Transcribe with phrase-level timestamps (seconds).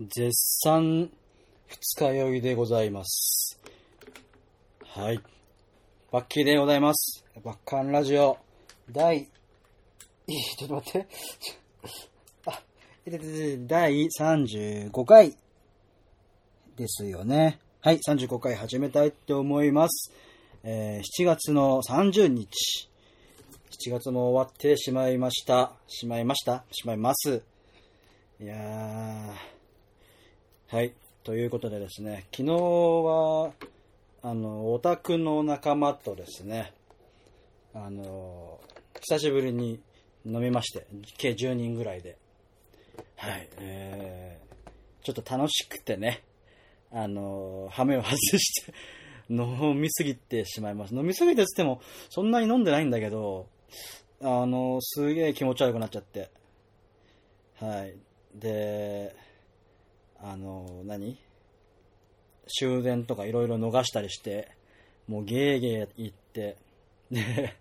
[0.00, 0.30] 絶
[0.62, 1.10] 賛
[1.66, 3.58] 二日酔いでございます。
[4.84, 5.20] はい。
[6.12, 7.24] バッキーでございます。
[7.44, 8.38] バッカンラジオ、
[8.92, 9.28] 第、
[10.28, 11.08] いちょっと待って。
[12.46, 12.62] あ、
[13.66, 15.36] 第35回
[16.76, 17.58] ですよね。
[17.80, 20.12] はい、35回始めたいと思います。
[20.62, 22.88] えー7月の30日。
[23.84, 25.72] 7月も終わってしまいました。
[25.88, 27.42] しまいましたしまいます。
[28.40, 29.57] いやー。
[30.70, 30.92] はい。
[31.24, 33.52] ということでですね、昨日は、
[34.20, 36.74] あの、オタクの仲間とですね、
[37.72, 38.60] あの、
[39.00, 39.80] 久しぶりに
[40.26, 40.86] 飲みまして、
[41.16, 42.18] 計10人ぐらいで。
[43.16, 43.48] はい。
[43.60, 46.22] えー、ちょっと楽しくてね、
[46.92, 48.74] あの、羽目を外して、
[49.30, 50.94] 飲みすぎてしまいます。
[50.94, 53.48] 飲みすぎてつっても、そんなに飲んでないんだけど、
[54.20, 56.30] あの、すげえ気持ち悪くなっちゃって。
[57.58, 57.94] はい。
[58.34, 59.16] で、
[60.20, 61.18] あの、何？
[62.48, 64.48] 終電とかいろいろ逃したりして、
[65.06, 66.56] もうゲーゲー言って、
[67.10, 67.54] で、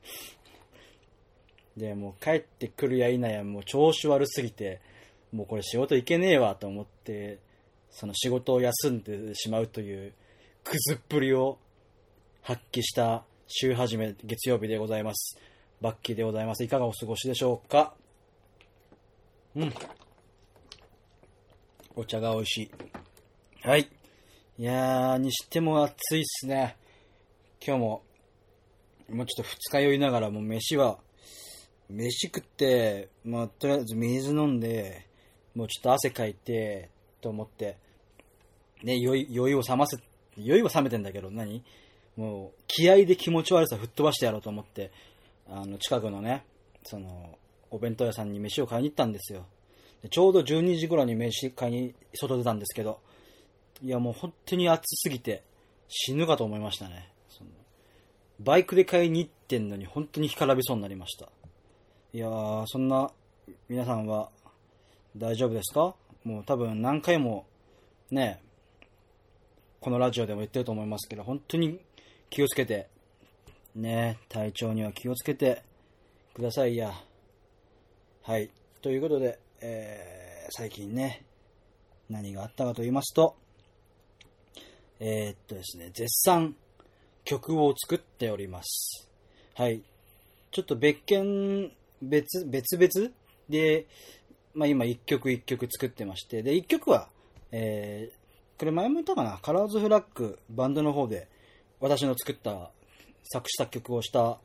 [1.77, 4.81] で、もう帰ってくるや否や、もう調子悪すぎて、
[5.31, 7.39] もうこれ仕事行けねえわと思って、
[7.91, 10.13] その仕事を休んでしまうという、
[10.63, 11.59] くずっぷりを
[12.41, 15.37] 発揮した週始め月曜日でございます。
[15.81, 16.63] バッキーでございます。
[16.63, 17.93] いかがお過ごしでしょうか？
[19.55, 19.73] うん。
[21.99, 22.71] お茶が美味しい。
[23.63, 23.89] はい。
[24.59, 26.77] いやー、にしても暑いっすね。
[27.59, 28.03] 今日も、
[29.09, 30.99] もうちょっと二日酔いながらもう飯は、
[31.89, 35.07] 飯食って、まあ、とりあえず水飲んで、
[35.55, 37.77] もうちょっと汗かいて、と思って、
[38.83, 39.97] ね、酔い、酔いを冷ませ、
[40.37, 41.63] 酔いは冷めてんだけど、何？
[42.15, 44.91] もう、気合で気持ち悪さ吹っ飛ばしてやろうと思って、
[45.49, 46.45] あの、近くのね、
[46.83, 47.39] その、
[47.71, 49.47] お弁当屋さんに飯を買いに行ったんですよ。
[50.09, 52.99] ちょうど12時頃に飯買いに外出たんですけど、
[53.83, 55.43] いやもう本当に暑すぎて
[55.87, 57.11] 死ぬかと思いましたね。
[58.39, 61.29] バイクで買いに行ってんのに本当に干からびそうになりました。
[62.13, 63.09] いやー、そんな
[63.67, 64.29] 皆さんは
[65.15, 65.95] 大丈夫ですか？
[66.23, 67.47] もう多分何回も
[68.11, 68.39] ね、
[69.79, 71.79] このラジオでも言ってると思いますけど、本当に
[72.29, 72.87] 気をつけて、
[73.75, 75.63] ね、体調には気をつけて
[76.35, 76.93] くださいや。
[78.21, 78.51] はい。
[78.81, 81.25] ということで、えー最近ね、
[82.09, 83.35] 何があったかと言いますと、
[85.01, 86.55] えーっとですね、絶賛
[87.25, 89.09] 曲を作っております。
[89.55, 89.81] はい。
[90.51, 93.11] ちょっと別件、別、別々？
[93.49, 93.87] で、
[94.53, 97.09] まあ今一曲一曲作ってまして、で、一曲は、
[97.51, 98.17] えー
[98.57, 101.27] これ前も言ったかな、カラーズフラッグバンドの方で
[101.81, 102.71] 私の作った
[103.23, 104.39] 作詞作曲をした、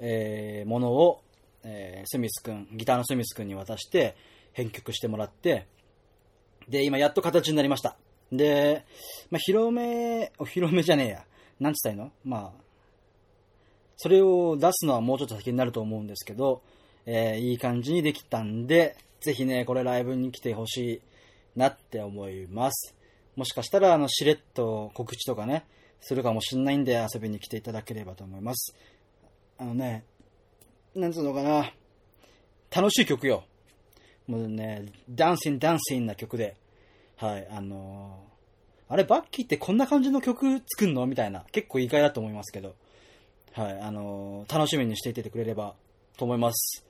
[0.00, 1.22] えーものを、
[1.62, 4.16] えースミス君、ギターのスミス君に渡して
[4.58, 5.68] 編曲してもらって、
[6.68, 7.96] で、今やっと形になりました。
[8.32, 8.84] で、
[9.30, 11.24] まあ、広め、お披露目じゃねえや。
[11.60, 12.12] なんつったらいいの？
[12.24, 12.60] まあ、
[13.96, 16.62] それを出すのはもうちょっと先になると思うんですけど、
[17.06, 20.76] えーいい感じにできたんで、ぜひね、これライブに来てほし
[21.56, 22.94] いなって思います。
[23.36, 25.64] もしかしたら、あの、しれっと告知とかね、
[26.00, 28.74] するかもしんないんで遊びに来ていただければと思います。
[29.56, 30.04] あのね、
[30.94, 31.72] なんつうのかな、
[32.74, 33.44] 楽しい曲よ。
[34.28, 36.54] もうね、ダンシンダンシンな曲で、
[37.16, 41.04] はい、あのーあれ、バッキーってこんな感じの曲作んの？
[41.06, 42.74] みたいな、結構意外だと思いますけど、
[43.54, 45.74] はい、あのー楽しみにしていててくれれば
[46.16, 46.84] と思います。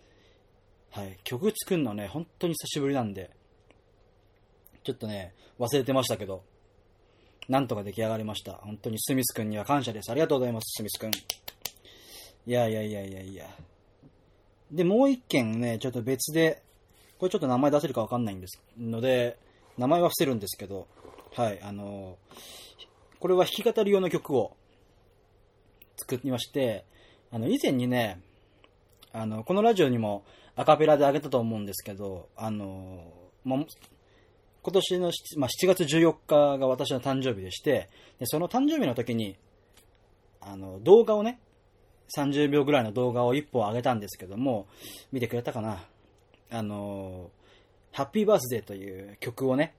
[0.90, 3.30] はい、曲作るのね、本当に久しぶりなんで、
[4.84, 6.42] ちょっとね、忘れてましたけど、
[7.48, 8.54] なんとか出来上がりました。
[8.54, 10.10] 本当にスミス君には感謝です。
[10.10, 11.10] ありがとうございます、スミス君。
[12.46, 13.46] いやいやいやいやいや。
[14.70, 16.62] で、もう一件ね、ちょっと別で、
[17.18, 19.38] これちょっと名前出せるかわかんないんですので、
[19.76, 20.86] 名前は伏せるんですけど、
[21.34, 22.16] はい、あの
[23.20, 24.56] これは弾き語り用の曲を
[25.96, 26.84] 作りまして、
[27.30, 28.20] あの、以前にね、
[29.12, 30.24] あの、このラジオにも
[30.54, 33.12] アカペラであげたと思うんですけど、あの、
[33.44, 33.60] まあ、
[34.62, 37.88] 今年の7、まあ、7月14日が私の誕生日でして、
[38.18, 39.36] でその誕生日の時に、
[40.40, 41.40] あの、動画をね、
[42.16, 44.66] 30秒ぐらいの動画を1本上げたんですけども、
[45.12, 45.80] 見てくれたかな。
[46.50, 47.30] あの、
[47.92, 49.74] ハッピーバースデーという曲をね、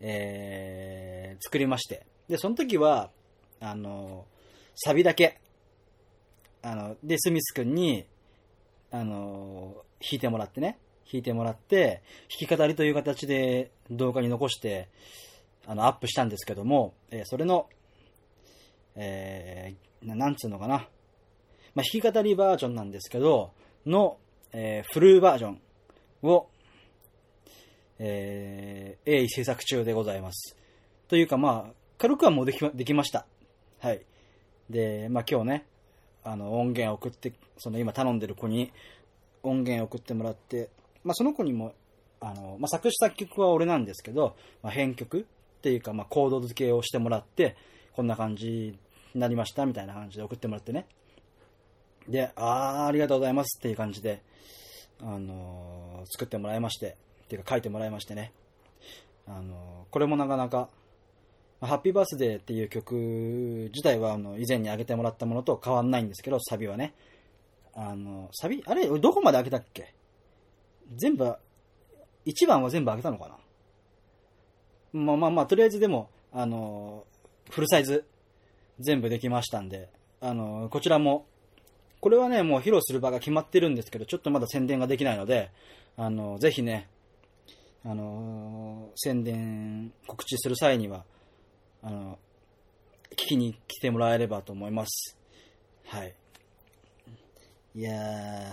[0.00, 2.06] えー作りまして。
[2.28, 3.10] で、その時は、
[3.60, 4.26] あの、
[4.74, 5.40] サビだけ、
[6.62, 8.06] あの、で、スミス君に、
[8.90, 10.78] あの、弾いてもらってね、
[11.10, 12.02] 弾いてもらって、
[12.38, 14.88] 弾き語りという形で動画に残して、
[15.66, 17.68] あの、アップしたんですけども、えーそれの、
[18.94, 20.88] えーななんつうのかな。
[21.74, 23.52] まあ、弾き語りバージョンなんですけど、
[23.86, 24.18] の、
[24.52, 25.60] えーフルバージョン
[26.22, 26.48] を、
[27.98, 30.56] え鋭意制作中でございます。
[31.08, 33.26] というかまあ、軽くはもうできまできました。
[33.80, 34.02] はい。
[34.68, 35.66] で、まあ今日ね、
[36.24, 38.72] あの、音源送って、その今頼んでる子に
[39.42, 40.68] 音源送ってもらって、
[41.04, 41.74] まあその子にも、
[42.20, 45.24] あの、まあ作詞作曲は俺なんですけど、まあ編曲っ
[45.62, 47.56] ていうか、まあコード付けをしてもらって、
[47.94, 48.76] こんな感じ
[49.14, 50.86] になりましたみたいな感じで送ってもらってね。
[52.08, 54.22] で、あー、ありがとうございますっていう感じで、
[55.02, 58.32] あの作ってもらいまして、っていうか書いてもらいましてね。
[59.26, 60.68] あのこれもなかなか、
[61.60, 66.94] ハッピーバースデーっていう曲自体はあの以前に上げてもらったものと変わんないんですけど、サビはね。
[67.74, 69.94] あの、サビあれどこまで上げたっけ？
[70.96, 71.34] 全部、
[72.26, 75.00] 1番は全部上げたのかな？
[75.00, 77.04] まあまあまあ、とりあえずでも、あの
[77.50, 78.04] フルサイズ
[78.78, 79.88] 全部できましたんで、
[80.20, 81.26] あのこちらも、
[82.02, 85.52] これはね、もう披露する場が決まってるんですけど、ちょっとまだ宣伝ができないので、
[85.96, 86.88] あのぜひね、
[87.84, 91.04] あの宣伝、告知する際には、
[91.80, 92.18] あの
[93.12, 95.16] 聞きに来てもらえればと思います。
[95.86, 96.12] はい。
[97.76, 98.52] いやー、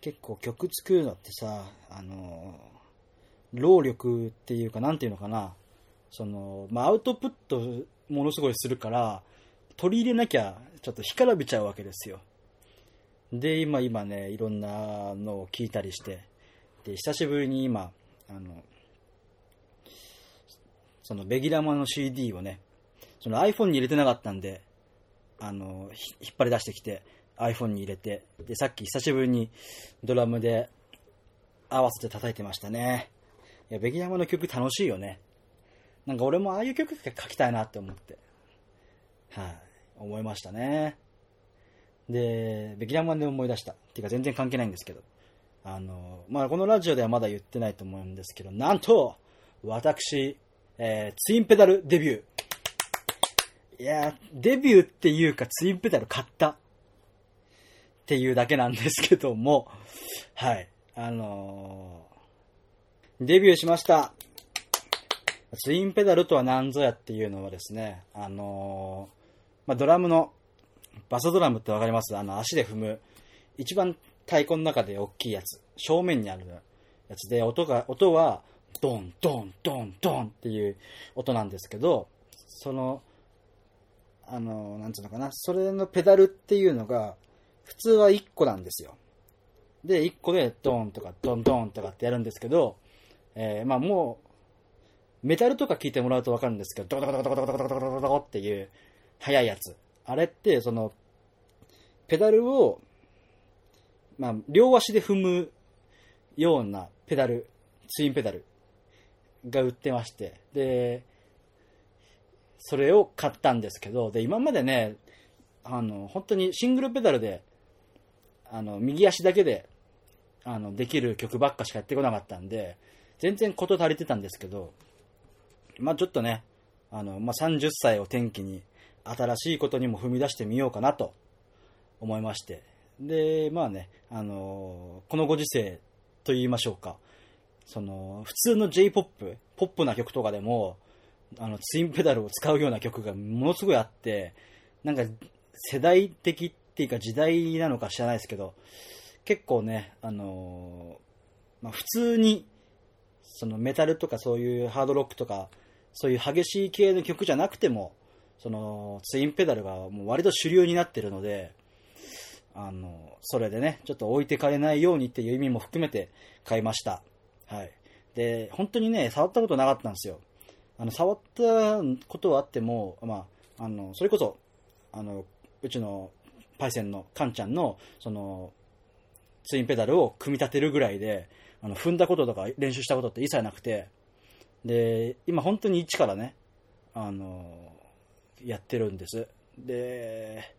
[0.00, 2.60] 結構曲作るのってさ、あの
[3.54, 5.52] 労力っていうか、なんていうのかな、
[6.12, 7.58] その、まあ、アウトプット
[8.08, 9.24] ものすごいするから、
[9.76, 12.20] 取り入れなきゃ、ちょっと干からびちゃうわけですよ。
[13.32, 16.24] で、今、今ね、いろんなのを聞いたりして、
[16.84, 17.90] で、久しぶりに今、
[18.28, 18.62] あの、
[21.02, 22.60] その、ベギラマの CD をね、
[23.20, 24.62] その iPhone に入れてなかったんで、
[25.38, 25.90] あの、
[26.20, 27.02] 引っ張り出してきて、
[27.38, 29.50] iPhone に入れて、で、さっき久しぶりに
[30.04, 30.68] ドラムで
[31.68, 33.10] 合わせて叩いてましたね。
[33.70, 35.20] いや、ベギラマの曲楽しいよね。
[36.06, 38.18] なんか俺もああいう曲書きたいなって思って、
[39.34, 39.56] はい、
[39.98, 40.96] 思いましたね。
[42.08, 43.72] で、ベギラマで思い出した。
[43.72, 45.00] っていうか全然関係ないんですけど。
[45.64, 49.16] あの、まあ、このラジオではまだ言ってないと思うんですけど、なんと、
[49.62, 50.36] 私、
[50.78, 53.82] えーツインペダルデビュー。
[53.82, 56.48] いやー、デビューっていうかツインペダル買った。
[56.50, 56.56] っ
[58.06, 59.68] ていうだけなんですけども、
[60.34, 60.68] はい。
[60.94, 62.12] あのー
[63.24, 64.12] デビューしました。
[65.54, 69.21] ツインペダルとは何ぞやっていうのはですね、あのー
[69.66, 70.32] まあ、ドラムの、
[71.08, 72.16] バスドラムってわかります？
[72.16, 73.00] あの、足で踏む、
[73.58, 76.46] 一番太鼓の中で大きいやつ、正面にある
[77.08, 78.42] やつで、音が、音は、
[78.80, 80.76] ドン、ドン、ドン、ドンっていう
[81.14, 82.08] 音なんですけど、
[82.48, 83.02] その、
[84.26, 87.16] あのなんつうのかな、それのペダルっていうのが、
[87.64, 88.96] 普通は1個なんですよ。
[89.84, 92.76] で、1個でドンとかドンドンとかってやるんですけど、
[93.34, 94.18] えーまあも
[95.22, 98.68] う、メタルとか聞いてもらうとわかるんですけど、ドコドコドコドコドコドコドコドコっていう
[99.22, 99.76] 速いやつ。
[100.04, 100.92] あれって、その、
[102.08, 102.80] ペダルを、
[104.18, 105.50] まあ、両足で踏む
[106.36, 107.46] ようなペダル、
[107.88, 108.44] ツインペダル
[109.48, 111.04] が売ってまして、で、
[112.58, 114.96] それを買ったんですけど、で、今までね、
[115.64, 117.42] あの、本当にシングルペダルで、
[118.50, 119.68] あの、右足だけで、
[120.44, 122.76] あの、できる曲ばっかしかやってこなかったんで、
[123.18, 124.72] 全然事足りてたんですけど、
[125.78, 126.42] まあちょっとね、
[126.90, 128.62] あの、まあ30歳を転機に、
[129.04, 131.12] 新しいことにも踏み出してみようかなと
[132.00, 132.62] 思いまして。
[133.00, 135.80] で、まあね、あのこのご時世
[136.24, 136.96] と言いましょうか、
[137.66, 140.76] その、普通の J-POP、ポップな曲とかでも、
[141.38, 144.34] あの、ツインペダルを使うような曲がものすごいあって、
[144.84, 145.04] なんか、
[145.54, 148.54] 世代的っていうか時代なのか知らないですけど、
[149.24, 150.98] 結構ね、あの
[151.60, 152.46] まあ、普通に、
[153.22, 155.48] そのメタルとかそういうハードロックとか、
[155.92, 157.92] そういう激しい系の曲じゃなくても、
[158.42, 161.52] そのツインペダルがもう割と主流になってるので、
[162.54, 166.10] あの、それでね、ちょっと置いてかれないようにっていう意味も含めて
[166.44, 167.02] 買いました。
[167.46, 167.70] はい。
[168.16, 170.18] で、本当にね、触ったことなかったんですよ。
[170.76, 173.26] あの、触ったことはあっても、ま
[173.58, 174.36] あ、あの、それこそ、
[174.90, 175.24] あの、
[175.62, 176.10] うちの
[176.58, 178.52] パイセンのカンちゃんの、その、
[179.44, 181.28] ツインペダルを組み立てるぐらいで、
[181.62, 183.88] あの、踏んだこととか練習したことって一切なくて、
[184.64, 186.34] で、今本当に一からね、
[186.92, 187.72] あの、
[188.44, 189.26] やってるんです。
[189.58, 190.54] で、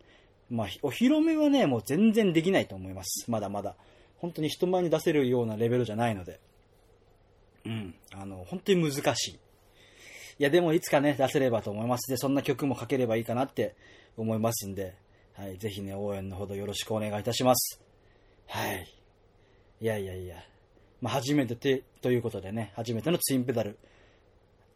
[0.50, 3.30] まあ、お披露目はね、もう全然できないと思います。
[3.30, 3.76] まだまだ。
[4.18, 6.40] 本当に人前に出せるようなレベルじゃないので。
[7.66, 7.96] うん。
[8.14, 9.32] あの、本当に難しい。
[9.32, 9.38] い
[10.40, 12.10] や、でもいつかね、出せればと思います。
[12.10, 13.76] で、そんな曲も書ければいいかなって
[14.18, 14.96] 思いますんで、
[15.34, 17.82] はい、ぜひね、応援のほどよろしくお願いいたします。
[18.48, 18.88] はい。
[19.82, 20.38] いやいやいや。
[21.02, 23.78] まあ、初めて、ということでね、初めてのツインペダル。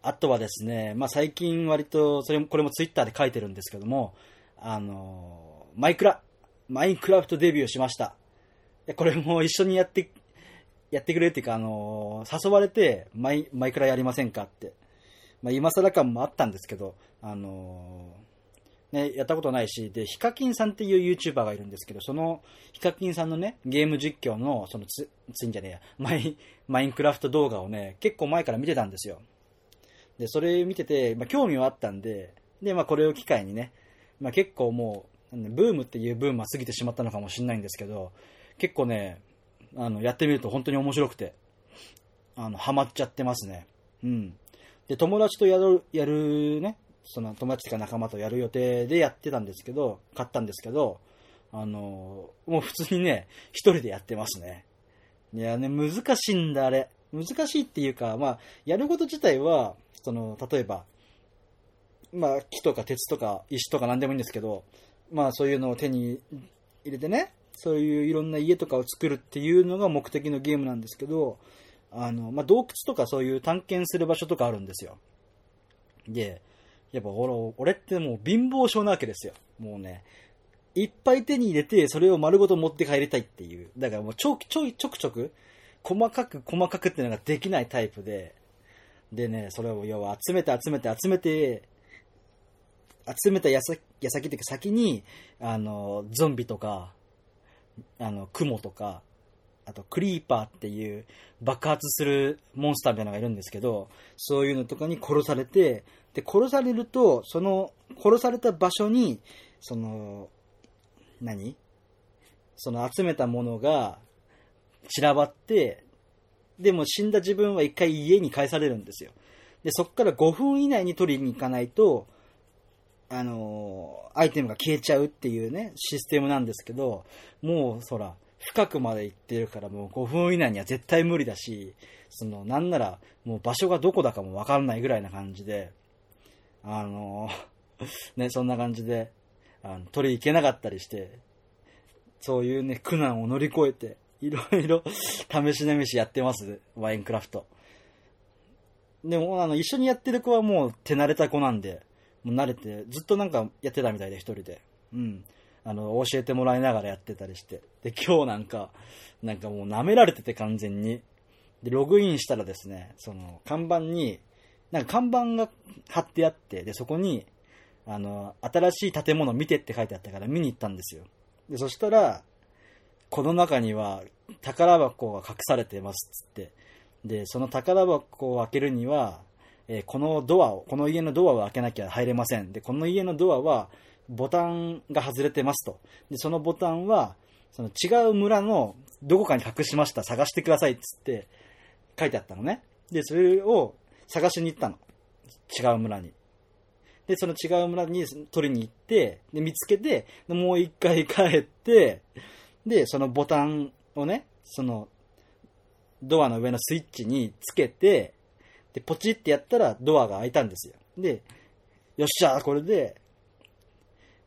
[0.08, 4.14] あとはですね、まあ、最近割と、それも、これもツイッターで書いてるんですけども、
[4.58, 6.22] あのマイクラ、
[6.70, 8.16] マインクラフトデビューしました。
[8.96, 10.10] これも一緒にやって、
[10.92, 14.72] やってくれっていうか、あの誘われて、マイ、マイクラやりませんかって。
[15.44, 18.16] まあ、今更感もあったんですけど、あの
[18.94, 26.38] ね、やったことないし、で、ヒカキンさんっていう YouTuber がいるんですけど、そのヒカキンさんのね、ゲーム実況の、そのつ、つんじゃねえや、マイ、
[26.70, 29.20] マインクラフト動画をね、結構前から見てたんですよ。
[30.20, 33.72] で、それ見てて、まあ、興味はあったんで、で、まあ、これを機会にね、
[34.20, 38.12] まあ、結構もう、ブームっていうブームは過ぎてしまったのかもしれないんですけど、
[38.58, 39.22] 結構ね、
[39.76, 41.34] あの、やってみると本当に面白くて、
[42.36, 43.68] あの、ハマっちゃってますね。
[44.04, 44.34] うん。
[44.88, 51.00] で、友達とやる、やるね、その友達とか仲間とやる予定でやってたんですけど、買ったんですけど、
[51.52, 54.66] あの、もう普通にね、一人でやってますね。
[55.34, 56.90] いやね、難しいんだ、あれ。
[57.14, 60.84] 難しいっていうか、まあ、やること自体は、その、例えば、
[62.14, 64.64] まあ、木とか鉄とか石とか何でもいいんですけど、
[65.12, 66.20] まあ、そういうのを手に
[66.84, 71.38] 入れてね、そういういろんな家とかを作るっていうのが目的のゲームなんですけど、
[71.92, 74.98] あの、まあ、洞窟とかそういう探検する場所とかあるんですよ。
[76.08, 76.42] で、
[76.92, 79.34] やっぱ俺、俺ってもう貧乏症なわけですよ。
[79.60, 80.04] もうね、
[80.76, 83.70] いっぱい手に入れて、それを丸ごと持って帰りたいっていう。
[83.78, 85.32] だからもうちょ、ちょ、ちょくちょく、
[85.88, 88.36] 細かく細かくっていうのができないタイプで、
[89.14, 91.64] でね、それを要は集めて集めて集めて、
[93.24, 95.06] 集めた矢先、っていうか先に、
[95.40, 96.92] あの、ゾンビとか、
[98.00, 99.02] あの、クモとか、
[99.66, 101.06] あとクリーパーっていう
[101.42, 109.22] 爆発するモンスターみたいなのがいるんですけど、そういうのとかに殺されて、で、殺されると、その、殺された場所に、
[109.62, 110.30] その、
[111.22, 111.56] 何？
[112.58, 114.00] その集めたものが
[114.88, 115.84] 散らばって、
[116.60, 119.12] でも死んだ自分は一回家に返されるんですよ。
[119.64, 122.08] で、そっから5分以内に取りに行かないと、
[123.10, 127.06] あのーアイテムが消えちゃうっていうね、システムなんですけど、
[127.44, 131.76] もう、そら、深くまで行ってるからもう5分以内には絶対無理だし、
[132.10, 135.72] その、なんなら、もう場所がどこだかもわかんないぐらいな感じで、
[136.64, 139.12] あのー ね、そんな感じで、
[139.62, 141.12] あの、取り行けなかったりして、
[142.20, 147.46] そういうね、苦難を乗り越えて、いろいろ試し試しやってます、ワインクラフト。
[149.04, 151.82] でも、あの、一緒にやってる子はもう手慣れた子なんで、
[152.24, 154.62] もう慣れて、ずっとなんかやってたみたいで、一人で。
[154.94, 155.24] うん。
[155.64, 157.62] あの、教えてもらいながらやってたりして。
[157.84, 158.72] で、今日なんか、
[159.22, 161.02] なんかもう舐められてて完全に。
[161.62, 164.20] で、ログインしたらですね、その、看板に、
[164.72, 165.50] なんか看板が
[165.90, 167.26] 貼ってあって、で、そこに、
[167.86, 171.04] あの、新しい建物見てって書いてあったから見に行ったんですよ。
[171.50, 172.24] で、そしたら、
[173.10, 174.04] この中には
[174.42, 176.52] 宝箱が隠されてますっつって。
[177.06, 179.22] で、その宝箱を開けるには、
[179.68, 182.52] えーこのドアを、この家のドアを開けなきゃ入れません。
[182.52, 183.70] で、この家のドアは
[184.10, 185.80] ボタンが外れてますと。
[186.10, 187.16] で、そのボタンは、
[187.52, 190.04] その違う村のどこかに隠しました。
[190.04, 191.28] 探してくださいっつって
[192.00, 192.64] 書いてあったのね。
[192.92, 193.76] で、それを
[194.08, 194.78] 探しに行ったの。
[195.60, 196.12] 違う村に。
[197.08, 202.02] で、その違う村に取りに行って、で、見つけて、でもう一回帰って、
[202.68, 204.90] で、そのボタンをね、その、
[206.04, 208.14] ドアの上のスイッチにつけて、
[208.74, 210.74] で、ポチってやったらドアが開いたんですよ。
[210.98, 211.24] で、
[211.96, 213.02] よっしゃ、これで、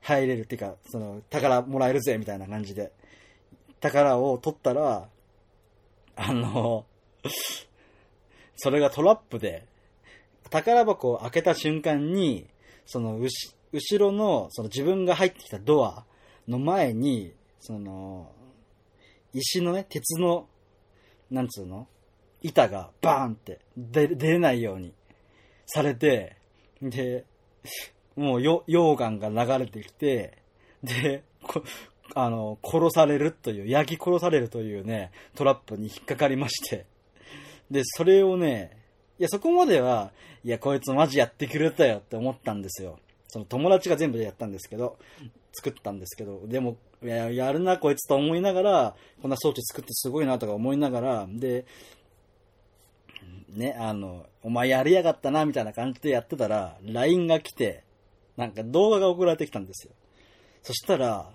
[0.00, 2.90] 入れるっていうか、その、宝もらえるぜ、みたいな感じで。
[3.80, 5.08] 宝を取ったら、
[6.16, 6.86] あの、
[8.56, 9.66] それがトラップで、
[10.48, 12.46] 宝箱を開けた瞬間に、
[12.86, 16.04] その、後ろの、その自分が入ってきたドア
[16.48, 18.32] の前に、その、
[19.32, 20.48] 石のね、鉄の、
[21.30, 21.86] なんつうの？
[22.42, 24.94] 板がバーンって出れないように
[25.66, 26.36] されて、
[26.82, 27.24] で、
[28.16, 30.38] もう溶岩が流れてきて、
[30.82, 31.22] で、
[32.14, 36.86] あの、殺されるという、焼き殺されるというね、トラップに引っかかりまして、
[37.70, 38.76] で、それをね、
[39.18, 40.12] いや、そこまでは、
[40.42, 42.98] いや、こいつマジやってくれたよって思ったんですよ。
[43.28, 44.98] その友達が全部でやったんですけど、
[45.52, 51.64] 作ったんですけど、でも、や、やるな、こいつと思いながら、こんな装置作ってすごいなとか思いながら、で、
[53.48, 57.84] ね、あの、お前やりやがったな、みたいな感じでやってたら、LINE が来て、
[58.36, 59.92] なんか動画が送られてきたんですよ。
[60.62, 61.30] そしたら、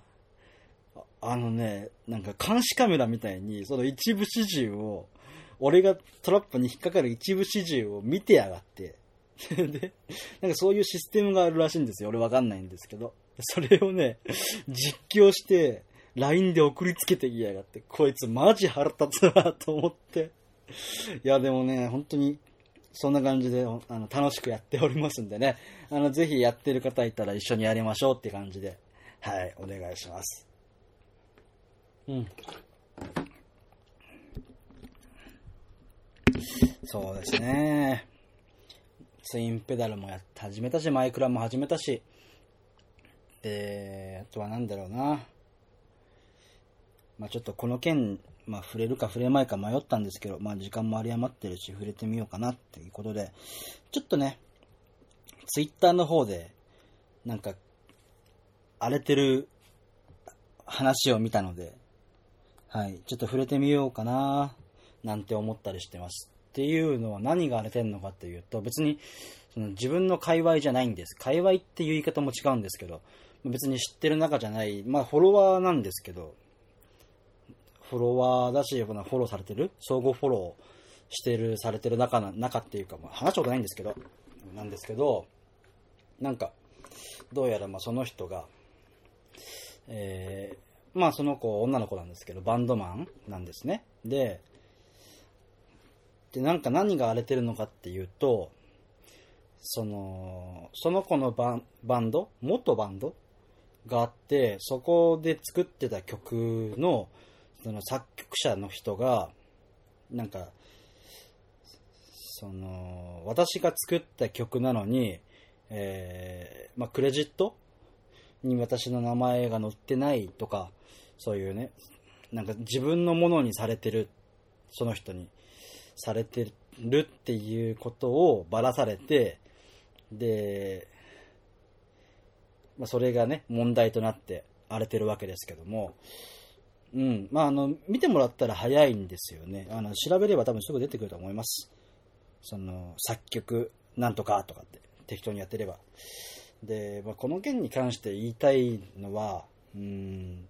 [0.96, 5.08] ああのね、なんか監視カメラみたいに、その一部始終を、
[5.60, 8.96] 俺がトラップに引っかかる一部始終を見てやがって、
[9.56, 9.94] で、
[10.42, 12.10] なんかそういうシステムがあるらしいんですよ。
[12.10, 13.14] 俺わかんないんですけど。
[13.42, 14.18] それをね、
[14.68, 15.84] 実況して、
[16.16, 20.32] LINE で送りつけてきやがって、こいつマジ腹立つなと思って。
[21.24, 22.38] いや、でもね、本当に、
[22.94, 25.58] そんな感じで、あの、楽しくやっておりますんでね、
[25.90, 28.78] あの、ぜひやってる方いたら一緒にやりましょうって感じで、
[29.20, 30.48] はい、お願いします。
[32.08, 32.28] うん。
[36.86, 38.08] そうですね。
[39.24, 42.02] ツインペダルもや始めたし、マイクラも始めたし、
[43.46, 45.20] で、あとはなんだろうな。
[47.20, 53.32] まあちょっとこの件、まあ触れるか触れまいか迷ったんですけど、まあ時間も有り余ってるし触れてみようかなっていうことで、
[53.92, 54.40] ちょっとね、
[55.46, 56.50] ツイッターの方で、
[57.24, 57.54] なんか、
[58.80, 59.48] 荒れてる
[60.66, 61.76] 話を見たので、
[62.68, 64.56] はい、ちょっと触れてみようかな、
[65.04, 66.32] なんて思ったりしてます。
[66.50, 68.98] っていうのは何が荒れてるのかっていうと、別に
[69.54, 71.16] その自分の界隈じゃないんです。
[71.16, 73.02] 界隈っていう言い方も違うんですけど、
[73.46, 76.34] 別に知ってる中じゃない、まあフォロワーなんですけど、
[77.90, 79.70] フォロワーだし、フォローされてる？
[79.80, 80.64] 相互フォロー
[81.10, 83.96] してる、されてる中な、中っていうか、まあ、話したことないんですけど、
[84.56, 85.28] なんですけど、
[86.20, 86.52] なんか、
[87.32, 88.46] どうやらまあその人が、
[89.88, 93.84] えー、まあその子、女の子なんですけど、バンドマンなんですね。
[94.04, 94.42] で、
[96.32, 98.50] で、なんか何が荒れてるのかっていうと、
[99.62, 102.30] その、その子のババンド？
[102.42, 103.14] 元バンド？
[103.88, 107.08] があって、そこで作ってた曲の、
[107.64, 109.30] その作曲者の人が、
[110.12, 110.50] なんか、
[112.38, 115.20] その、私が作った曲なのに、
[115.70, 117.56] えー、まあ、クレジット？
[118.44, 120.70] に私の名前が載ってないとか、
[121.18, 121.72] そういうね、
[122.32, 124.08] なんか自分のものにされてる、
[124.70, 125.28] その人に
[125.96, 129.40] されてるっていうことをばらされて、
[130.12, 130.88] で、
[132.78, 135.94] まあ、それがね、問題となって荒れてるわけですけども、
[136.94, 137.28] うん。
[137.32, 139.68] まあ、あの、見てもらったら早いんですよね。
[139.70, 141.70] あの、調べれば多分すぐ出てくると思います。
[142.42, 145.78] その、作曲、なんとかとかって適当にやってれば。
[146.64, 150.48] で、まあ、この件に関して言いたいのは、うん、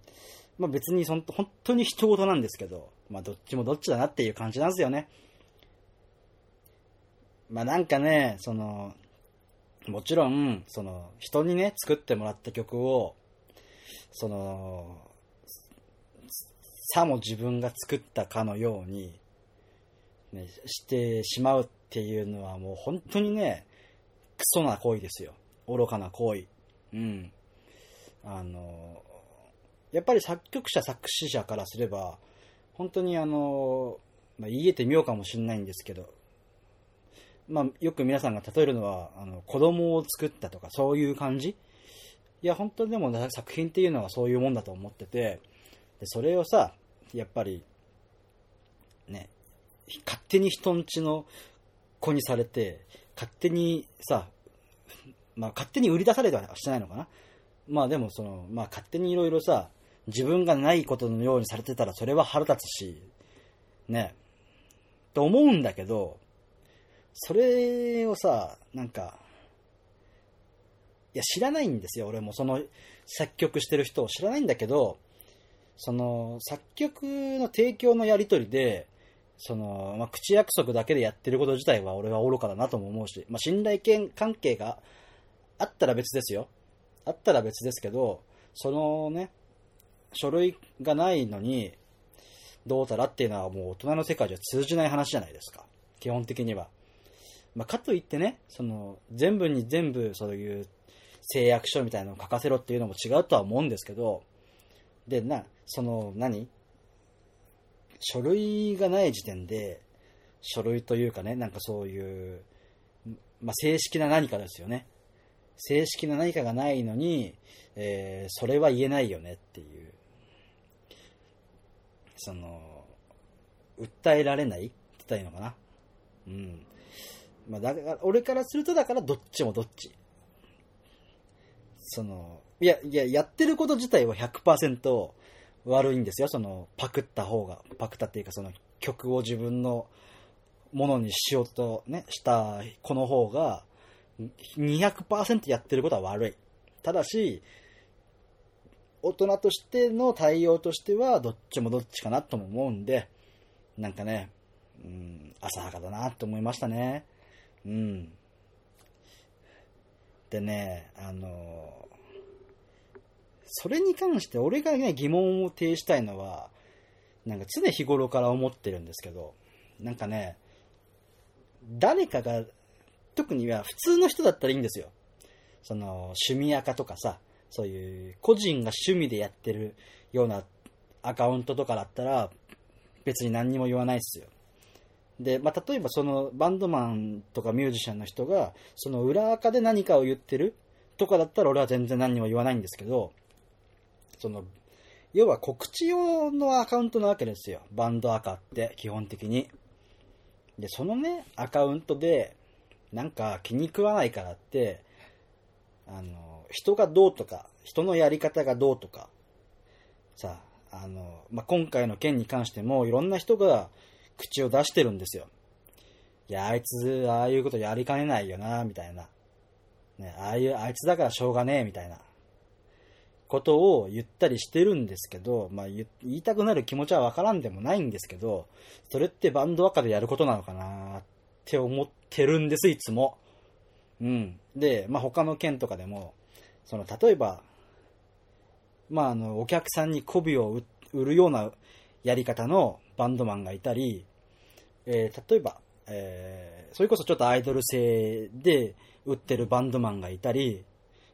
[0.58, 5.08] まあ、別にそん本当に人事なんですけど、まあ、どっちもどっちだなっていう感じなんですよね。
[7.50, 8.94] まあ、なんかね、その、
[9.88, 13.14] もちろん、その、人にね、作ってもらった曲を、
[14.12, 14.96] その、
[16.94, 19.18] さも自分が作ったかのように、
[20.32, 23.66] ね、してしまうっていうのはもう本当にね、
[24.36, 25.34] クソな行為ですよ。
[25.66, 26.44] 愚かな行為。
[26.92, 27.32] うん。
[28.24, 29.02] あの、
[29.92, 32.18] やっぱり作曲者、作詞者からすれば、
[32.74, 33.98] 本当にあの、
[34.38, 36.08] まあ、言えてみようかもしれないんですけど、
[37.48, 41.50] まあ、よく皆さんが例えるのは、あの、子供を作ったとか、そういう感じ？
[42.42, 45.40] いや、本当にでも、作品っていうのはそういうもんだと思ってて、
[46.00, 46.72] でそれをさ、
[47.14, 47.62] やっぱり、
[49.08, 49.28] ね、
[50.04, 51.24] 勝手に人んちの
[52.00, 52.80] 子にされて、
[53.14, 54.26] 勝手にさ、
[55.36, 57.06] まあ、勝手に売り出されてはしてないのかな？
[57.68, 59.68] まあでもその、まあ勝手にいろいろさ、
[60.06, 63.02] 自分がないことのようにされてたらそれは腹立つし、
[63.88, 64.14] ね、
[65.14, 66.18] と思うんだけど、
[67.18, 69.18] それをさ、なんか、
[71.14, 72.34] いや、知らないんですよ、俺も。
[72.34, 72.60] その、
[73.06, 74.98] 作曲してる人を知らないんだけど、
[75.78, 77.02] その、作曲
[77.38, 78.86] の提供のやりとりで、
[79.38, 83.80] その、まあ、口約束だけでやってること自体は俺は愚かだなとも思うし、まあ、信頼
[84.14, 84.78] 関係が
[85.58, 86.48] あったら別ですよ。
[87.06, 88.20] あったら別ですけど、
[88.54, 89.30] そのね、
[90.12, 91.72] 書類がないのに、
[92.66, 95.64] どうたらっていうのはもう大人の世界じゃ通じない話じゃないですか。
[95.98, 96.68] 基本的には。
[97.56, 100.66] まあ、かといってね、その、全部に全部そういう
[101.22, 104.22] 誓約書みたいなのを書かせろっていうのも違うとは思うんですけど、
[105.08, 106.48] で、な、その、何？
[107.98, 109.80] 書類がない時点で、
[110.42, 112.42] 書類というかね、なんかそういう、
[113.40, 114.86] まあ、正式な何かですよね。
[115.56, 117.34] 正式な何かがないのに、
[117.74, 119.92] えー、それは言えないよねっていう。
[122.16, 122.84] その、
[123.80, 125.54] 訴えられないって言ったらいいのかな？
[126.28, 126.66] うん。
[127.48, 129.92] まあ、だから、俺からするとだからどっちもどっち。
[131.78, 135.10] その、いや、いや、やってること自体は100%
[135.66, 136.28] 悪いんですよ。
[136.28, 139.86] その、パクった方が、パクったっていうか、その曲を自分の
[140.72, 143.64] ものにしようとね、した子の方が、
[144.56, 146.34] 200%やってることは悪い。
[146.82, 147.42] ただし、
[149.02, 153.08] 大人としての対応としては、どっちもどっちかなとも思うんで、
[153.76, 154.30] なんかね、
[154.84, 157.04] うん、浅はかだなって思いましたね。
[157.66, 158.12] うん。
[160.30, 161.88] でね、あの、
[163.46, 166.48] それに関して俺がね、疑問を呈したいのは、
[167.24, 169.34] なんか常日頃から思ってるんですけど、
[169.80, 170.36] なんかね、
[171.68, 172.44] 誰かが、
[173.14, 174.88] 特には普通の人だったらいいんですよ。
[175.62, 177.18] その、趣味赤とかさ、
[177.50, 179.74] そういう個人が趣味でやってる
[180.12, 180.44] ような
[181.02, 182.30] アカウントとかだったら、
[183.04, 184.26] 別に何にも言わないっすよ。
[185.18, 190.54] で、まあ、例えばそのバンドマンとかミュージシャンの人が、その裏垢で何かを言ってる
[190.96, 193.12] とかだったら俺は全然何も言わないんですけど、
[194.18, 194.44] その、
[195.12, 197.60] 要は告知用のアカウントなわけですよ。
[197.72, 199.48] バンド赤って、基本的に。
[200.58, 202.36] で、そのね、アカウントで、
[202.92, 204.82] なんか気に食わないからって、
[205.86, 209.08] あの、人がどうとか、人のやり方がどうとか、
[210.14, 213.68] さあ、あの、まあ、今回の件に関してもいろんな人が
[214.16, 215.26] 口を出してるんですよ。
[216.28, 219.06] いや、あいつ、ああいうことやりかねないよな、みたいな。
[219.98, 221.98] ね、ああいう、あいつだからしょうがねえ、みたいな。
[223.28, 228.46] ことを言ったりしてるんですけど、まあ、言いたくなる気持ちはわからんでもないんですけど、
[228.88, 231.02] それってバンド赤でやることなのかなっ
[231.44, 233.18] て思ってるんです、いつも。
[234.00, 234.38] うん。
[234.54, 236.14] で、まあ、他の件とかでも、
[236.66, 237.40] その、例えば、
[238.90, 241.50] まあ、あの、お客さんに媚びを売るような
[242.04, 244.04] やり方のバンドマンがいたり、
[244.86, 248.74] えー例えば、えーそれこそちょっとアイドル性で
[249.06, 250.62] 売ってるバンドマンがいたり、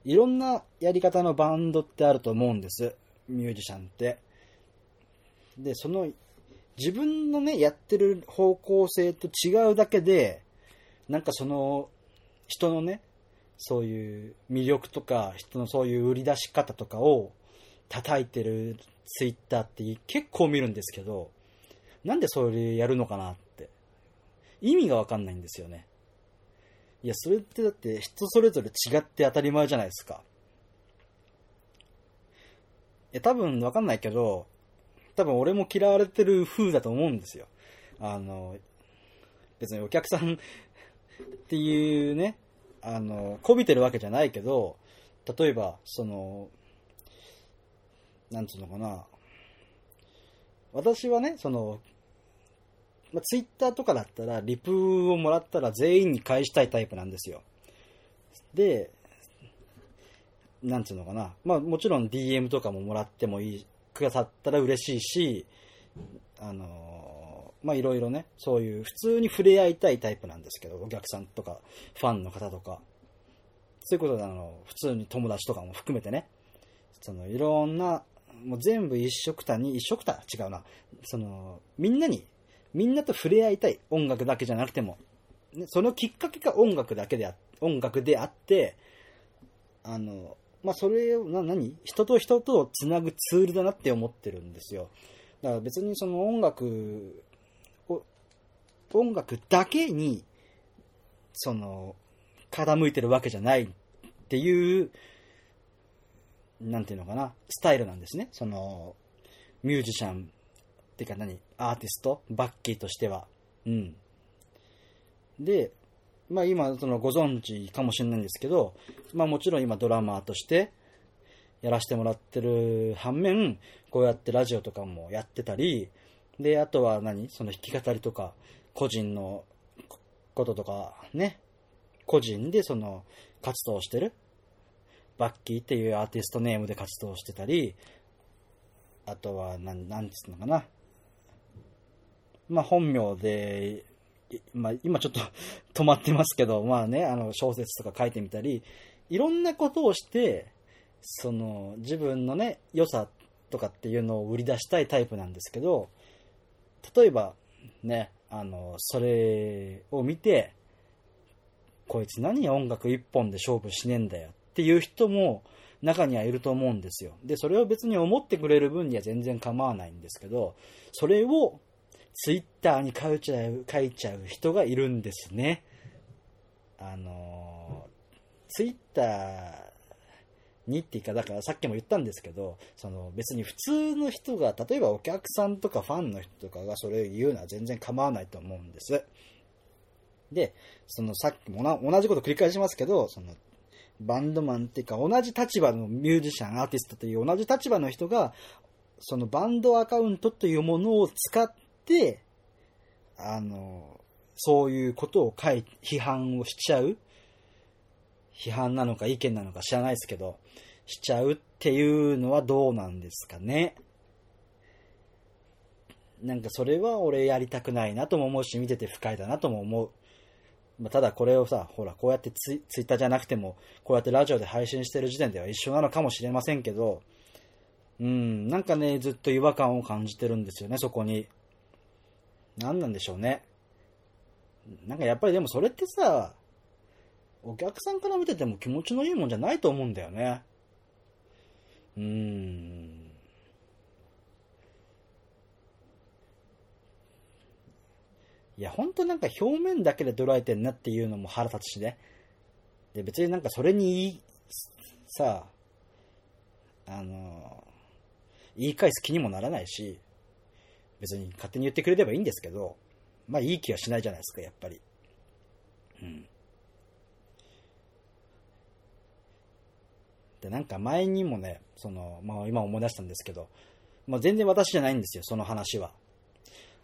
[0.05, 2.97] いろんなやり方のバンドってあると思うんです。
[3.29, 4.19] ミュージシャンって。
[5.57, 6.09] で、その、
[6.77, 10.43] 自分のね、やってる方向性と違うだけで、
[11.09, 11.89] なんかその、
[12.49, 13.01] 人のね、
[13.59, 17.31] そういう魅力とか、人のそういう売り出し方とかを
[17.89, 21.31] 叩いてるツイッターって結構見るんですけど、
[22.05, 23.69] なんでそれやるのかなって。
[24.61, 25.87] 意味がわかんないんですよね。
[27.03, 30.23] いや、それってだって人それぞれ違って当たり前じゃないですか。
[33.13, 34.47] いや、多分わかんないけど、
[35.17, 37.47] 多分俺も嫌われてる風だと思うんですよ。
[38.01, 38.57] あの、
[39.59, 40.37] 別にお客さんっ
[41.49, 42.37] ていうね、
[42.81, 44.77] あの、こびてるわけじゃないけど、
[45.39, 46.49] 例えば、その、
[48.31, 49.05] なんつうのかな。
[50.73, 51.81] 私はね、その、
[53.13, 57.43] まあ、ツイッターとかだったら、リプをもらったら全員に返したいタイプなんですよ。
[58.55, 58.91] で、
[60.63, 61.33] なんつうのかな。
[61.45, 65.47] まあもちろん DM とかももらってもいい、くださったら嬉しいし、
[66.41, 71.59] あのまあいろいろね、そういう普通に触れ合いたいタイプなんですけど、お客さんとか、
[71.95, 72.81] ファンの方とか、
[73.81, 76.29] そういうことであの、普通に友達とかも含めてね、
[77.01, 78.03] そのいろんな、
[78.45, 80.23] もう全部一色たに、一色た？
[80.33, 80.63] 違うな、
[81.05, 82.25] その、みんなに、
[82.75, 84.99] みんなと触れ合いたい音楽だけじゃなくても、
[85.55, 88.77] ね、そのきっかけが音楽だけであ、音楽であって、
[89.83, 91.77] あの、まあ、それを、な、何？
[91.85, 94.89] 人と人とをつなぐツールだなって思ってるんですよ。
[95.43, 97.25] だから別にその音楽
[97.89, 98.03] を、
[98.93, 100.25] 音楽だけに、
[101.33, 101.97] その、
[102.51, 103.69] 傾いてるわけじゃないっ
[104.29, 104.91] ていう、
[106.61, 108.29] なんていうのかな、スタイルなんですね。
[108.31, 108.95] その、
[109.65, 110.31] ミュージシャン、
[110.97, 111.39] てか何？
[111.59, 112.23] アーティスト？
[112.31, 113.27] バッキーとしては。
[113.67, 113.95] うん。
[115.41, 115.73] で、
[116.31, 118.75] まあ今、そのご存知かもしれないんですけど、
[119.13, 120.73] まあもちろん今ドラマーとして
[121.63, 123.59] やらせてもらってる反面、
[123.91, 125.89] こうやってラジオとかもやってたり、
[126.39, 127.29] で、あとは何？
[127.29, 128.33] その弾き語りとか、
[128.75, 129.45] 個人の
[130.35, 131.39] こととかね、
[132.07, 133.05] 個人でその
[133.43, 134.13] 活動してる、
[135.19, 137.75] バッキーっていうアーティストネームで活動してたり、
[139.05, 140.65] あとは、なん、なんつうのかな？
[142.53, 143.85] まあ本名で、
[144.53, 145.21] まあ今ちょっと
[145.75, 148.63] 止まってますけど、 まあね、あの小説とか書いてみたり、
[149.11, 150.47] いろんなことをして、
[151.01, 153.09] その自分のね、良さ
[153.51, 155.89] とかっていうのを売り出したいタイプなんですけど、
[156.95, 157.35] 例えば
[157.83, 160.53] ね、あの、それを見て、
[161.89, 165.43] こいつ何音楽一本で勝負しねえんだよっていう人も
[165.83, 167.13] 中にはいると思うんですよ。
[167.25, 170.55] で、それを別に思ってくれる分には全然構わないんですけど、
[170.93, 171.61] それを
[172.15, 175.65] ツイッターに書いちゃう、書いちゃう人がいるんですね。
[176.79, 177.87] あの、
[178.49, 179.73] ツイッター
[180.67, 189.05] にっていうか、だからさっきも言ったんですけど、その別に普通の人が、例えばお客さんとかファンの人とかがそれを言うのは全然構わないと思うんです。
[190.31, 190.55] で、
[190.87, 193.35] そのさっきも同じこと繰り返しますけど、その
[194.01, 198.33] バンドマンっていうか同じ立場のミュージシャン、アーティストという同じ立場の人が、
[199.01, 201.62] そのバンドアカウントというものを使って、
[203.17, 204.01] あの、
[204.37, 206.97] そういうことを書い、批判をしちゃう
[208.35, 210.39] 批判なのか意見なのか知らないですけど、
[210.87, 213.77] しちゃうっていうのはどうなんですかね。
[216.23, 219.91] なんかそれは俺やりたくないなとも思うし、見てて不快だなとも思う。
[220.79, 227.03] まあ、ただこれをさ、ほら、こうやってツイツイッターじゃなくても、こうやってラジオで配信してる時点では一緒なのかもしれませんけど、
[228.01, 231.29] うん、なんかね、ずっと違和感を感じてるんですよね、そこに。
[232.57, 233.43] 何なんでしょうね。
[234.87, 236.35] なんかやっぱりでもそれってさ、
[237.43, 240.43] お客さんから見てても気持ちのいいもんじゃないと思うんだよね。
[241.97, 243.03] うーん。
[248.59, 251.99] いや、ほんとなんか表面だけで捉えてんなっていうのも腹立つしね。
[252.95, 254.21] で、別になんかそれに言い、
[255.09, 255.47] さ
[256.87, 257.65] あの、
[258.57, 259.99] 言い返す気にもならないし、
[261.03, 262.77] 別に勝手に言ってくれればいいんですけど、
[263.29, 264.81] まあいい気はしないじゃないですか、やっぱり。
[266.01, 266.25] うん。
[270.41, 273.49] で、なんか前にもね、その、まあ今思い出したんですけど、
[274.07, 275.91] まあ全然私じゃないんですよ、その話は。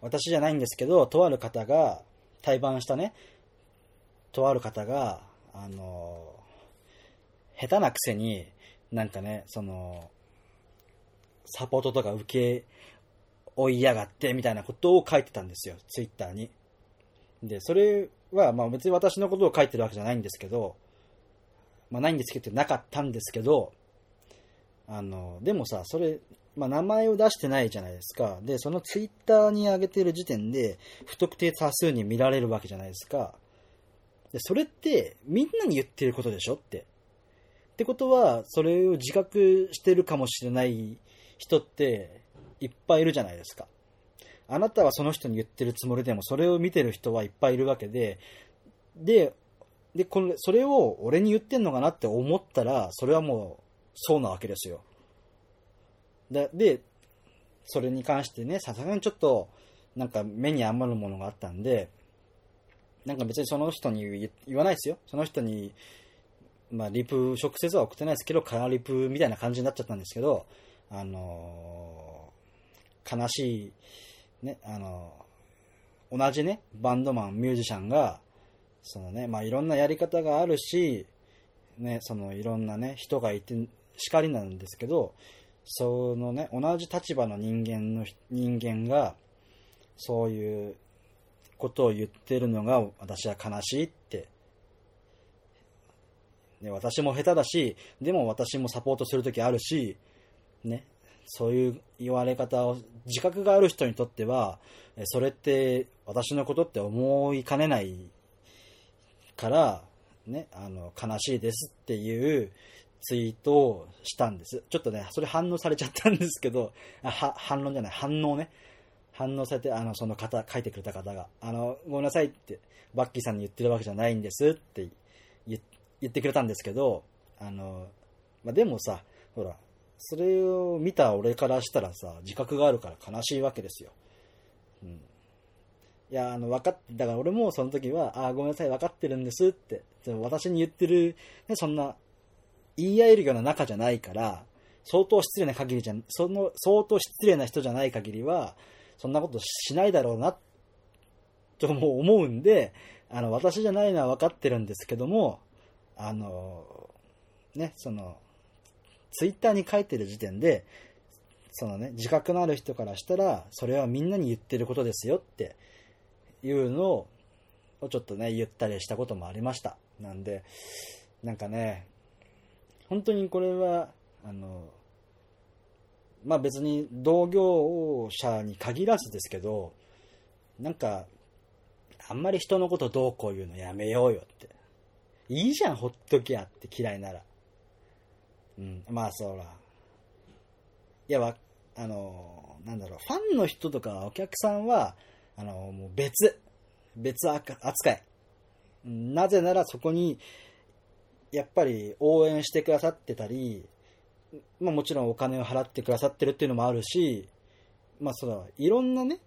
[0.00, 2.02] 私じゃないんですけど、とある方が、
[2.42, 3.14] 対バンしたね、
[4.32, 5.22] とある方が、
[5.54, 6.34] あの、
[7.56, 8.48] 下手なくせに、
[8.90, 10.10] なんかね、その、
[11.44, 12.64] サポートとか受け
[13.58, 16.48] 追いやがってみたいなことを書いてたんですよ、ツイッターに。
[17.42, 20.76] で、それは、まあ別に私のことを書いてるわけじゃないんですけど、
[21.90, 23.72] まあないんですけど、なかったんですけど、
[24.86, 26.20] あの、でもさ、それ、
[26.56, 28.38] まあ名前を出してないじゃないですか。
[28.42, 33.34] で、そのツイッターに上げてる時点で、不特定多数に見られるわけじゃないですか。
[34.32, 36.78] で、それって、みんなに言ってることでしょって。
[37.72, 40.96] ってことは、それを自覚してるかもしれない
[41.38, 42.22] 人って、
[42.60, 43.66] いっぱいいるじゃないですか。
[44.48, 48.18] あなたはその人に言ってるつもりでも、それを見てる人はいっぱいいるわけで、
[48.96, 49.34] で、
[49.94, 53.62] で、これ、それを俺に言ってんのかなって思ったら、それはもう、
[53.94, 54.80] そうなわけですよ。
[56.30, 56.80] で、で、
[57.64, 59.48] それに関してね、さすがにちょっと、
[59.96, 61.88] なんか目に余るものがあったんで、
[63.04, 64.98] なんか別にその人に言わないですよ。
[65.06, 65.72] その人に、
[66.70, 70.46] まあ、リプ、直接は送ってないですけど、カラリプみたいな感じになっちゃったんですけど、
[70.90, 72.17] あのー、
[73.10, 73.72] 悲し
[74.42, 75.12] い、ね、あの、
[76.10, 78.20] 同じね、バンドマン、ミュージシャンが、
[78.82, 81.06] そのね、まあ、いろんなやり方があるし、
[81.78, 85.14] ね、そのいろんなね、人がいて、叱りなんですけど、
[85.64, 89.14] そのね、同じ立場の人間の、人間が、
[89.96, 90.76] そういう
[91.58, 94.28] ことを言ってるのが私は悲しいって。
[96.60, 99.96] ね、私も下手だし、でも私もサポートするときあるし、
[100.64, 100.84] ね、
[101.30, 104.58] そういう言われ方を、自覚がある人にとっては、
[105.04, 108.10] それって私のことって思いかねない
[109.36, 109.82] から、
[110.26, 112.50] ね、あの、悲しいですっていう
[113.02, 114.62] ツイートをしたんです。
[114.68, 118.50] ちょっとね、それ反応されちゃったんですけど、は反論じゃない、反応ね。
[119.12, 122.60] 反応されて、あの、その方、書いてくれた方が、あの、ごめんなさいって、
[122.94, 124.88] バッキーさんに言ってるわけじゃないんですって
[125.46, 125.60] 言
[126.06, 127.04] ってくれたんですけど、
[127.38, 127.88] あの、
[128.44, 129.02] まあ、でもさ、
[129.34, 129.56] ほら、
[129.98, 133.90] それを見た俺からしたらさ、自覚があるから悲しいわけですよ。
[134.82, 134.90] うん。
[134.90, 139.82] いや、あの、分かって、だから俺もその時は、ああ、ごめんなさい、分かってるんですって、
[140.20, 141.16] 私に言ってる、
[141.48, 141.96] ね、そんな、
[142.76, 144.44] 言い合えるような仲じゃないから、
[144.84, 148.56] 相当失礼な限りじゃ、その、相当失礼な人じゃない限りは、
[148.96, 150.36] そんなことしないだろうな、
[151.58, 152.72] とも思うんで、
[153.10, 155.40] あの、私じゃないのは分かってるんですけども、
[155.96, 156.88] あの、
[157.54, 158.16] ね、その、
[159.10, 160.64] ツイッターに書いてる時点で、
[161.52, 165.56] そのね、自覚のある人からしたら、それはみんなに言ってることですよって
[166.42, 167.08] いうのを、
[167.90, 169.76] ちょっとね、言ったりしたこともありました。
[170.00, 170.44] なんで、
[171.22, 171.86] なんかね、
[172.88, 173.90] 本当にこれは、
[174.24, 174.68] あの、
[176.24, 179.72] まあ別に同業者に限らずですけど、
[180.58, 181.06] なんか、
[182.08, 184.48] あんまり人のことどうこう言うのやめようよって。
[185.28, 187.22] いいじゃん、ほっときゃって嫌いなら。
[188.58, 189.44] うん、まあそうら。
[189.44, 189.46] い
[191.12, 191.36] や、
[191.76, 194.96] あの、なんだろう、ファンの人とかお客さんは、
[195.36, 196.40] あの、もう別、
[196.96, 197.54] 別扱
[197.92, 198.02] い。
[198.84, 200.18] なぜならそこに、
[201.30, 203.64] やっぱり応援してくださってたり、
[204.60, 207.28] まあもちろんお金を払ってくださってるっていうのもあるし、
[208.00, 209.20] まあそうだ、いろんなね、